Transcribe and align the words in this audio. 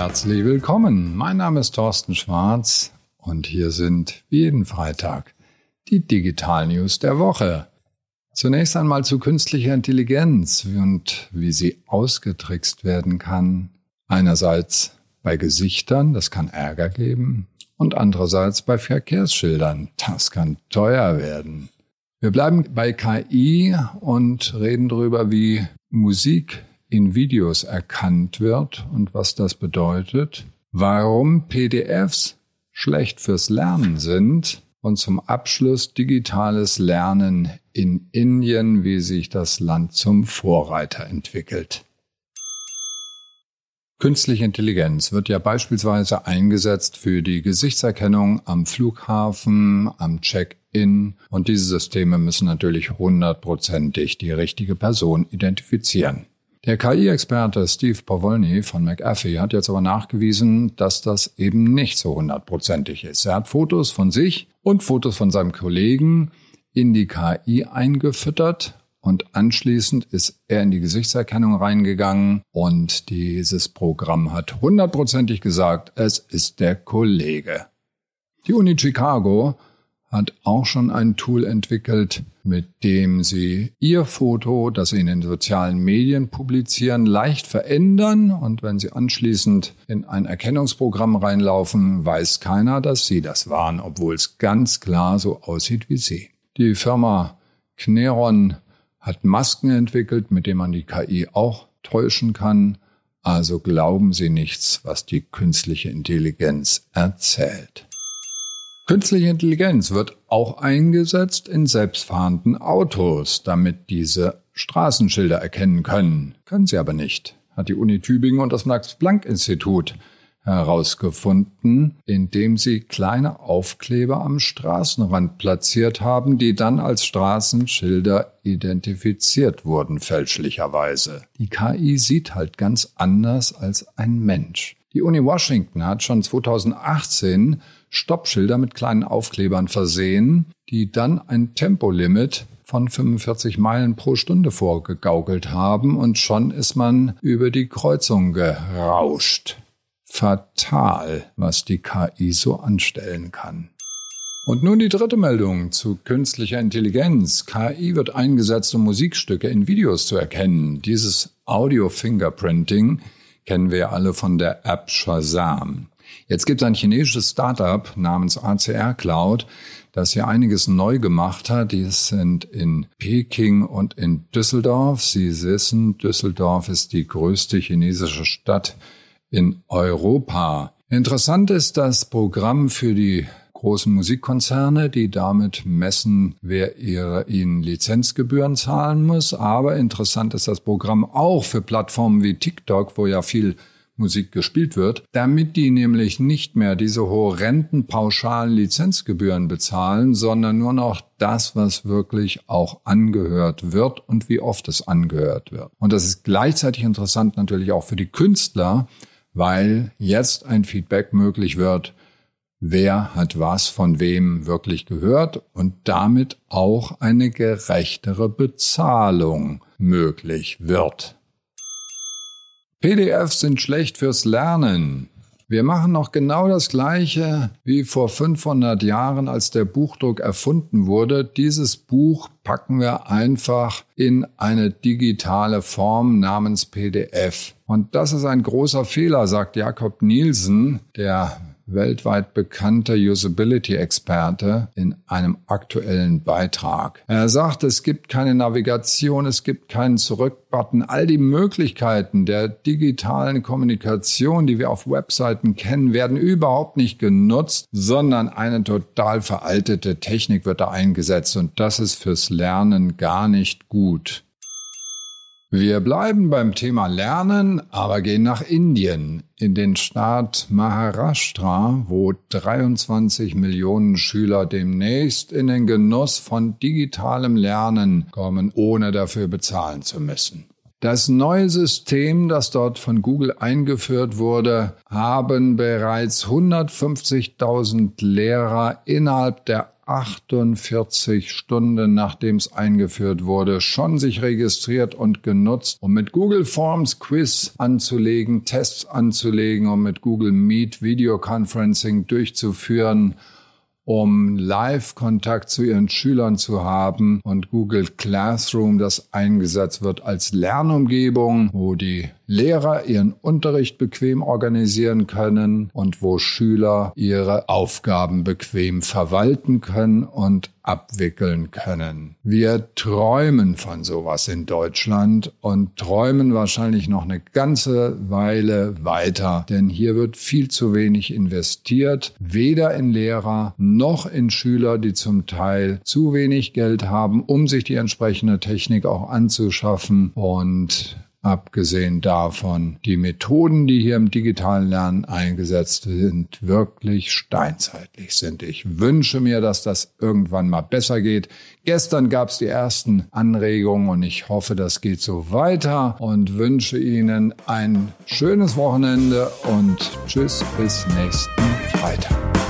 Herzlich 0.00 0.44
willkommen. 0.44 1.16
Mein 1.16 1.38
Name 1.38 1.58
ist 1.58 1.74
Thorsten 1.74 2.14
Schwarz 2.14 2.92
und 3.16 3.48
hier 3.48 3.72
sind 3.72 4.22
wie 4.28 4.42
jeden 4.42 4.64
Freitag 4.64 5.34
die 5.88 6.06
Digital 6.06 6.68
News 6.68 7.00
der 7.00 7.18
Woche. 7.18 7.66
Zunächst 8.32 8.76
einmal 8.76 9.02
zu 9.02 9.18
künstlicher 9.18 9.74
Intelligenz 9.74 10.64
und 10.64 11.28
wie 11.32 11.50
sie 11.50 11.82
ausgetrickst 11.88 12.84
werden 12.84 13.18
kann. 13.18 13.70
Einerseits 14.06 14.92
bei 15.24 15.36
Gesichtern, 15.36 16.12
das 16.12 16.30
kann 16.30 16.46
Ärger 16.48 16.90
geben, 16.90 17.48
und 17.76 17.96
andererseits 17.96 18.62
bei 18.62 18.78
Verkehrsschildern, 18.78 19.88
das 19.96 20.30
kann 20.30 20.58
teuer 20.70 21.18
werden. 21.18 21.70
Wir 22.20 22.30
bleiben 22.30 22.66
bei 22.72 22.92
KI 22.92 23.74
und 23.98 24.54
reden 24.54 24.88
darüber, 24.88 25.32
wie 25.32 25.66
Musik 25.90 26.64
in 26.88 27.14
Videos 27.14 27.64
erkannt 27.64 28.40
wird 28.40 28.86
und 28.92 29.14
was 29.14 29.34
das 29.34 29.54
bedeutet, 29.54 30.46
warum 30.72 31.48
PDFs 31.48 32.36
schlecht 32.72 33.20
fürs 33.20 33.50
Lernen 33.50 33.98
sind 33.98 34.62
und 34.80 34.96
zum 34.96 35.20
Abschluss 35.20 35.94
digitales 35.94 36.78
Lernen 36.78 37.50
in 37.72 38.08
Indien, 38.12 38.84
wie 38.84 39.00
sich 39.00 39.28
das 39.28 39.60
Land 39.60 39.92
zum 39.92 40.24
Vorreiter 40.24 41.06
entwickelt. 41.06 41.84
Künstliche 44.00 44.44
Intelligenz 44.44 45.10
wird 45.10 45.28
ja 45.28 45.40
beispielsweise 45.40 46.24
eingesetzt 46.24 46.96
für 46.96 47.20
die 47.20 47.42
Gesichtserkennung 47.42 48.40
am 48.44 48.64
Flughafen, 48.64 49.90
am 49.98 50.20
Check-in 50.20 51.14
und 51.30 51.48
diese 51.48 51.64
Systeme 51.64 52.16
müssen 52.16 52.44
natürlich 52.44 52.92
hundertprozentig 52.92 54.16
die 54.18 54.30
richtige 54.30 54.76
Person 54.76 55.26
identifizieren. 55.32 56.27
Der 56.68 56.76
KI-Experte 56.76 57.66
Steve 57.66 58.02
Powolny 58.04 58.62
von 58.62 58.84
McAfee 58.84 59.38
hat 59.38 59.54
jetzt 59.54 59.70
aber 59.70 59.80
nachgewiesen, 59.80 60.76
dass 60.76 61.00
das 61.00 61.38
eben 61.38 61.64
nicht 61.64 61.96
so 61.96 62.14
hundertprozentig 62.14 63.04
ist. 63.04 63.24
Er 63.24 63.36
hat 63.36 63.48
Fotos 63.48 63.90
von 63.90 64.10
sich 64.10 64.50
und 64.60 64.82
Fotos 64.82 65.16
von 65.16 65.30
seinem 65.30 65.52
Kollegen 65.52 66.30
in 66.74 66.92
die 66.92 67.06
KI 67.06 67.64
eingefüttert 67.64 68.78
und 69.00 69.34
anschließend 69.34 70.04
ist 70.10 70.42
er 70.46 70.62
in 70.62 70.70
die 70.70 70.80
Gesichtserkennung 70.80 71.54
reingegangen 71.54 72.42
und 72.52 73.08
dieses 73.08 73.70
Programm 73.70 74.34
hat 74.34 74.60
hundertprozentig 74.60 75.40
gesagt, 75.40 75.92
es 75.94 76.18
ist 76.18 76.60
der 76.60 76.76
Kollege. 76.76 77.64
Die 78.46 78.52
Uni 78.52 78.76
Chicago 78.78 79.54
hat 80.10 80.34
auch 80.44 80.66
schon 80.66 80.90
ein 80.90 81.16
Tool 81.16 81.46
entwickelt, 81.46 82.24
mit 82.48 82.82
dem 82.82 83.22
sie 83.22 83.72
ihr 83.78 84.04
Foto, 84.04 84.70
das 84.70 84.90
sie 84.90 85.00
in 85.00 85.06
den 85.06 85.22
sozialen 85.22 85.78
Medien 85.78 86.28
publizieren, 86.28 87.06
leicht 87.06 87.46
verändern 87.46 88.30
und 88.30 88.62
wenn 88.62 88.78
sie 88.78 88.90
anschließend 88.90 89.74
in 89.86 90.04
ein 90.04 90.24
Erkennungsprogramm 90.24 91.16
reinlaufen, 91.16 92.04
weiß 92.04 92.40
keiner, 92.40 92.80
dass 92.80 93.06
sie 93.06 93.20
das 93.20 93.50
waren, 93.50 93.80
obwohl 93.80 94.14
es 94.14 94.38
ganz 94.38 94.80
klar 94.80 95.18
so 95.18 95.42
aussieht 95.42 95.88
wie 95.88 95.98
sie. 95.98 96.30
Die 96.56 96.74
Firma 96.74 97.38
Kneron 97.76 98.56
hat 98.98 99.24
Masken 99.24 99.70
entwickelt, 99.70 100.30
mit 100.30 100.46
denen 100.46 100.58
man 100.58 100.72
die 100.72 100.84
KI 100.84 101.28
auch 101.32 101.68
täuschen 101.82 102.32
kann. 102.32 102.78
Also 103.22 103.58
glauben 103.58 104.12
Sie 104.12 104.30
nichts, 104.30 104.80
was 104.84 105.06
die 105.06 105.20
künstliche 105.20 105.90
Intelligenz 105.90 106.88
erzählt. 106.92 107.87
Künstliche 108.88 109.28
Intelligenz 109.28 109.90
wird 109.90 110.16
auch 110.28 110.62
eingesetzt 110.62 111.46
in 111.46 111.66
selbstfahrenden 111.66 112.56
Autos, 112.56 113.42
damit 113.42 113.90
diese 113.90 114.40
Straßenschilder 114.54 115.36
erkennen 115.36 115.82
können. 115.82 116.36
Können 116.46 116.66
sie 116.66 116.78
aber 116.78 116.94
nicht, 116.94 117.36
hat 117.54 117.68
die 117.68 117.74
Uni 117.74 118.00
Tübingen 118.00 118.40
und 118.40 118.50
das 118.50 118.64
Max-Planck-Institut 118.64 119.94
herausgefunden, 120.40 121.98
indem 122.06 122.56
sie 122.56 122.80
kleine 122.80 123.40
Aufkleber 123.40 124.22
am 124.22 124.40
Straßenrand 124.40 125.36
platziert 125.36 126.00
haben, 126.00 126.38
die 126.38 126.54
dann 126.54 126.80
als 126.80 127.04
Straßenschilder 127.04 128.38
identifiziert 128.42 129.66
wurden, 129.66 130.00
fälschlicherweise. 130.00 131.24
Die 131.36 131.50
KI 131.50 131.98
sieht 131.98 132.34
halt 132.34 132.56
ganz 132.56 132.94
anders 132.96 133.54
als 133.54 133.86
ein 133.98 134.18
Mensch. 134.20 134.78
Die 134.94 135.02
Uni 135.02 135.22
Washington 135.22 135.84
hat 135.84 136.02
schon 136.02 136.22
2018 136.22 137.60
Stoppschilder 137.90 138.58
mit 138.58 138.74
kleinen 138.74 139.04
Aufklebern 139.04 139.68
versehen, 139.68 140.46
die 140.68 140.92
dann 140.92 141.18
ein 141.18 141.54
Tempolimit 141.54 142.46
von 142.64 142.88
45 142.88 143.58
Meilen 143.58 143.96
pro 143.96 144.14
Stunde 144.14 144.50
vorgegaukelt 144.50 145.50
haben 145.50 145.96
und 145.96 146.18
schon 146.18 146.50
ist 146.50 146.76
man 146.76 147.18
über 147.22 147.50
die 147.50 147.68
Kreuzung 147.68 148.32
gerauscht 148.32 149.56
fatal, 150.08 151.30
was 151.36 151.64
die 151.64 151.78
KI 151.78 152.32
so 152.32 152.56
anstellen 152.56 153.30
kann. 153.30 153.68
Und 154.46 154.62
nun 154.62 154.78
die 154.78 154.88
dritte 154.88 155.18
Meldung 155.18 155.72
zu 155.72 155.98
künstlicher 156.02 156.58
Intelligenz. 156.58 157.44
KI 157.44 157.94
wird 157.94 158.14
eingesetzt, 158.14 158.74
um 158.74 158.82
Musikstücke 158.82 159.48
in 159.48 159.68
Videos 159.68 160.06
zu 160.06 160.16
erkennen. 160.16 160.80
Dieses 160.80 161.34
Audio-Fingerprinting 161.44 163.00
kennen 163.44 163.70
wir 163.70 163.92
alle 163.92 164.14
von 164.14 164.38
der 164.38 164.64
App 164.64 164.88
Shazam. 164.88 165.88
Jetzt 166.26 166.46
gibt 166.46 166.62
es 166.62 166.66
ein 166.66 166.74
chinesisches 166.74 167.30
Startup 167.30 167.90
namens 167.96 168.36
ACR 168.36 168.94
Cloud, 168.94 169.46
das 169.92 170.12
hier 170.12 170.28
einiges 170.28 170.68
neu 170.68 170.98
gemacht 170.98 171.50
hat. 171.50 171.72
Die 171.72 171.86
sind 171.86 172.44
in 172.44 172.86
Peking 172.98 173.64
und 173.64 173.94
in 173.94 174.24
Düsseldorf. 174.34 175.02
Sie 175.02 175.42
wissen, 175.42 175.98
Düsseldorf 175.98 176.68
ist 176.68 176.92
die 176.92 177.06
größte 177.06 177.58
chinesische 177.58 178.24
Stadt 178.24 178.76
in 179.30 179.62
Europa. 179.68 180.72
Interessant 180.90 181.50
ist 181.50 181.76
das 181.76 182.04
Programm 182.06 182.70
für 182.70 182.94
die 182.94 183.26
großen 183.58 183.92
Musikkonzerne, 183.92 184.88
die 184.88 185.10
damit 185.10 185.62
messen, 185.66 186.36
wer 186.40 186.78
ihre, 186.78 187.28
ihnen 187.28 187.62
Lizenzgebühren 187.62 188.54
zahlen 188.54 189.04
muss. 189.04 189.34
Aber 189.34 189.76
interessant 189.76 190.32
ist 190.34 190.46
das 190.46 190.60
Programm 190.60 191.04
auch 191.04 191.42
für 191.42 191.60
Plattformen 191.60 192.22
wie 192.22 192.34
TikTok, 192.34 192.96
wo 192.96 193.06
ja 193.06 193.20
viel 193.20 193.56
Musik 193.98 194.32
gespielt 194.32 194.76
wird, 194.76 195.04
damit 195.12 195.56
die 195.56 195.70
nämlich 195.70 196.20
nicht 196.20 196.56
mehr 196.56 196.76
diese 196.76 197.02
horrenden 197.02 197.86
pauschalen 197.86 198.52
Lizenzgebühren 198.52 199.48
bezahlen, 199.48 200.14
sondern 200.14 200.58
nur 200.58 200.72
noch 200.72 201.02
das, 201.18 201.56
was 201.56 201.84
wirklich 201.84 202.40
auch 202.48 202.80
angehört 202.84 203.72
wird 203.72 204.08
und 204.08 204.28
wie 204.28 204.40
oft 204.40 204.68
es 204.68 204.86
angehört 204.86 205.52
wird. 205.52 205.70
Und 205.78 205.92
das 205.92 206.04
ist 206.04 206.24
gleichzeitig 206.24 206.84
interessant 206.84 207.36
natürlich 207.36 207.72
auch 207.72 207.84
für 207.84 207.96
die 207.96 208.06
Künstler, 208.06 208.88
weil 209.34 209.92
jetzt 209.98 210.46
ein 210.46 210.64
Feedback 210.64 211.12
möglich 211.12 211.56
wird, 211.56 211.94
wer 212.60 213.14
hat 213.14 213.38
was 213.38 213.68
von 213.68 214.00
wem 214.00 214.46
wirklich 214.46 214.86
gehört 214.86 215.42
und 215.52 215.74
damit 215.84 216.38
auch 216.48 217.00
eine 217.00 217.30
gerechtere 217.30 218.28
Bezahlung 218.28 219.64
möglich 219.78 220.58
wird. 220.60 221.17
PDFs 222.80 223.40
sind 223.40 223.60
schlecht 223.60 223.98
fürs 223.98 224.24
Lernen. 224.24 225.08
Wir 225.50 225.62
machen 225.62 225.92
noch 225.92 226.12
genau 226.12 226.46
das 226.46 226.68
Gleiche 226.68 227.50
wie 227.64 227.82
vor 227.82 228.08
500 228.08 228.82
Jahren, 228.82 229.28
als 229.28 229.50
der 229.50 229.64
Buchdruck 229.64 230.20
erfunden 230.20 230.86
wurde. 230.86 231.24
Dieses 231.24 231.76
Buch 231.76 232.28
packen 232.44 232.80
wir 232.80 233.10
einfach 233.10 233.82
in 233.96 234.26
eine 234.36 234.70
digitale 234.70 235.62
Form 235.62 236.20
namens 236.20 236.66
PDF. 236.66 237.54
Und 237.66 237.94
das 237.94 238.12
ist 238.12 238.26
ein 238.26 238.42
großer 238.42 238.84
Fehler, 238.84 239.26
sagt 239.26 239.56
Jakob 239.56 240.02
Nielsen, 240.02 240.80
der 240.96 241.40
weltweit 241.72 242.34
bekannter 242.34 242.94
Usability-Experte 242.94 244.68
in 244.74 244.94
einem 245.06 245.38
aktuellen 245.46 246.22
Beitrag. 246.22 247.02
Er 247.06 247.28
sagt, 247.28 247.64
es 247.64 247.82
gibt 247.82 248.08
keine 248.08 248.34
Navigation, 248.34 249.26
es 249.26 249.44
gibt 249.44 249.68
keinen 249.68 249.98
Zurückbutton. 249.98 250.82
All 250.82 251.06
die 251.06 251.18
Möglichkeiten 251.18 252.26
der 252.26 252.48
digitalen 252.48 253.42
Kommunikation, 253.42 254.46
die 254.46 254.58
wir 254.58 254.70
auf 254.70 254.88
Webseiten 254.88 255.56
kennen, 255.56 255.92
werden 255.92 256.16
überhaupt 256.16 256.76
nicht 256.76 256.98
genutzt, 256.98 257.66
sondern 257.72 258.28
eine 258.28 258.64
total 258.64 259.22
veraltete 259.22 260.00
Technik 260.00 260.46
wird 260.46 260.60
da 260.60 260.68
eingesetzt 260.68 261.36
und 261.36 261.58
das 261.60 261.80
ist 261.80 261.96
fürs 261.96 262.30
Lernen 262.30 262.96
gar 262.96 263.28
nicht 263.28 263.68
gut. 263.68 264.24
Wir 265.50 265.80
bleiben 265.80 266.28
beim 266.28 266.54
Thema 266.54 266.88
Lernen, 266.88 267.62
aber 267.70 268.02
gehen 268.02 268.22
nach 268.22 268.42
Indien, 268.42 269.22
in 269.38 269.54
den 269.54 269.76
Staat 269.76 270.46
Maharashtra, 270.50 271.84
wo 271.88 272.12
23 272.28 273.34
Millionen 273.34 273.96
Schüler 273.96 274.44
demnächst 274.44 275.32
in 275.32 275.46
den 275.46 275.66
Genuss 275.66 276.18
von 276.18 276.58
digitalem 276.58 277.34
Lernen 277.34 278.08
kommen, 278.10 278.52
ohne 278.54 278.92
dafür 278.92 279.26
bezahlen 279.26 279.80
zu 279.80 280.00
müssen. 280.00 280.50
Das 280.80 281.08
neue 281.08 281.48
System, 281.48 282.28
das 282.28 282.50
dort 282.50 282.78
von 282.78 283.00
Google 283.00 283.34
eingeführt 283.38 284.18
wurde, 284.18 284.76
haben 284.90 285.56
bereits 285.56 286.26
150.000 286.26 288.04
Lehrer 288.04 288.82
innerhalb 288.84 289.46
der 289.46 289.72
48 289.88 291.32
Stunden 291.32 291.94
nachdem 291.94 292.36
es 292.36 292.52
eingeführt 292.52 293.24
wurde, 293.24 293.60
schon 293.60 293.98
sich 293.98 294.22
registriert 294.22 294.94
und 294.94 295.22
genutzt, 295.22 295.78
um 295.80 295.92
mit 295.92 296.12
Google 296.12 296.44
Forms 296.44 296.98
Quiz 296.98 297.54
anzulegen, 297.58 298.44
Tests 298.44 298.84
anzulegen, 298.86 299.68
um 299.68 299.82
mit 299.82 300.00
Google 300.00 300.32
Meet 300.32 300.82
Videoconferencing 300.82 302.06
durchzuführen 302.06 303.14
um 303.88 304.36
Live-Kontakt 304.36 305.48
zu 305.48 305.62
ihren 305.62 305.88
Schülern 305.88 306.36
zu 306.36 306.62
haben 306.62 307.22
und 307.24 307.50
Google 307.50 307.86
Classroom, 307.86 308.76
das 308.76 309.14
eingesetzt 309.14 309.80
wird 309.80 310.02
als 310.02 310.34
Lernumgebung, 310.34 311.48
wo 311.54 311.74
die 311.74 312.10
Lehrer 312.30 312.84
ihren 312.84 313.14
Unterricht 313.14 313.78
bequem 313.78 314.22
organisieren 314.22 315.06
können 315.06 315.70
und 315.72 316.02
wo 316.02 316.18
Schüler 316.18 316.92
ihre 316.94 317.48
Aufgaben 317.48 318.22
bequem 318.22 318.82
verwalten 318.82 319.62
können 319.62 320.04
und 320.04 320.50
abwickeln 320.62 321.50
können. 321.50 322.16
Wir 322.22 322.74
träumen 322.74 323.56
von 323.56 323.82
sowas 323.82 324.28
in 324.28 324.44
Deutschland 324.44 325.32
und 325.40 325.76
träumen 325.76 326.34
wahrscheinlich 326.34 326.86
noch 326.88 327.04
eine 327.04 327.20
ganze 327.20 327.96
Weile 328.10 328.84
weiter, 328.84 329.46
denn 329.48 329.70
hier 329.70 329.94
wird 329.94 330.18
viel 330.18 330.48
zu 330.48 330.74
wenig 330.74 331.14
investiert, 331.14 332.14
weder 332.18 332.74
in 332.74 332.92
Lehrer 332.92 333.54
noch 333.56 334.04
in 334.04 334.28
Schüler, 334.28 334.76
die 334.76 334.92
zum 334.92 335.24
Teil 335.24 335.80
zu 335.84 336.12
wenig 336.12 336.52
Geld 336.52 336.90
haben, 336.90 337.22
um 337.22 337.48
sich 337.48 337.64
die 337.64 337.76
entsprechende 337.76 338.38
Technik 338.38 338.84
auch 338.84 339.08
anzuschaffen 339.08 340.12
und 340.14 340.98
Abgesehen 341.28 342.00
davon, 342.00 342.78
die 342.86 342.96
Methoden, 342.96 343.66
die 343.66 343.82
hier 343.82 343.96
im 343.96 344.10
digitalen 344.10 344.70
Lernen 344.70 345.04
eingesetzt 345.04 345.82
sind, 345.82 346.38
wirklich 346.40 347.12
steinzeitlich 347.12 348.16
sind. 348.16 348.42
Ich 348.42 348.80
wünsche 348.80 349.20
mir, 349.20 349.42
dass 349.42 349.62
das 349.62 349.92
irgendwann 350.00 350.48
mal 350.48 350.62
besser 350.62 351.02
geht. 351.02 351.28
Gestern 351.66 352.08
gab 352.08 352.30
es 352.30 352.38
die 352.38 352.46
ersten 352.46 353.08
Anregungen 353.10 353.90
und 353.90 354.02
ich 354.04 354.30
hoffe, 354.30 354.56
das 354.56 354.80
geht 354.80 355.02
so 355.02 355.30
weiter 355.30 356.00
und 356.00 356.38
wünsche 356.38 356.78
Ihnen 356.78 357.34
ein 357.44 357.92
schönes 358.06 358.56
Wochenende 358.56 359.30
und 359.44 359.76
tschüss 360.06 360.42
bis 360.56 360.86
nächsten 360.96 361.42
Freitag. 361.74 362.47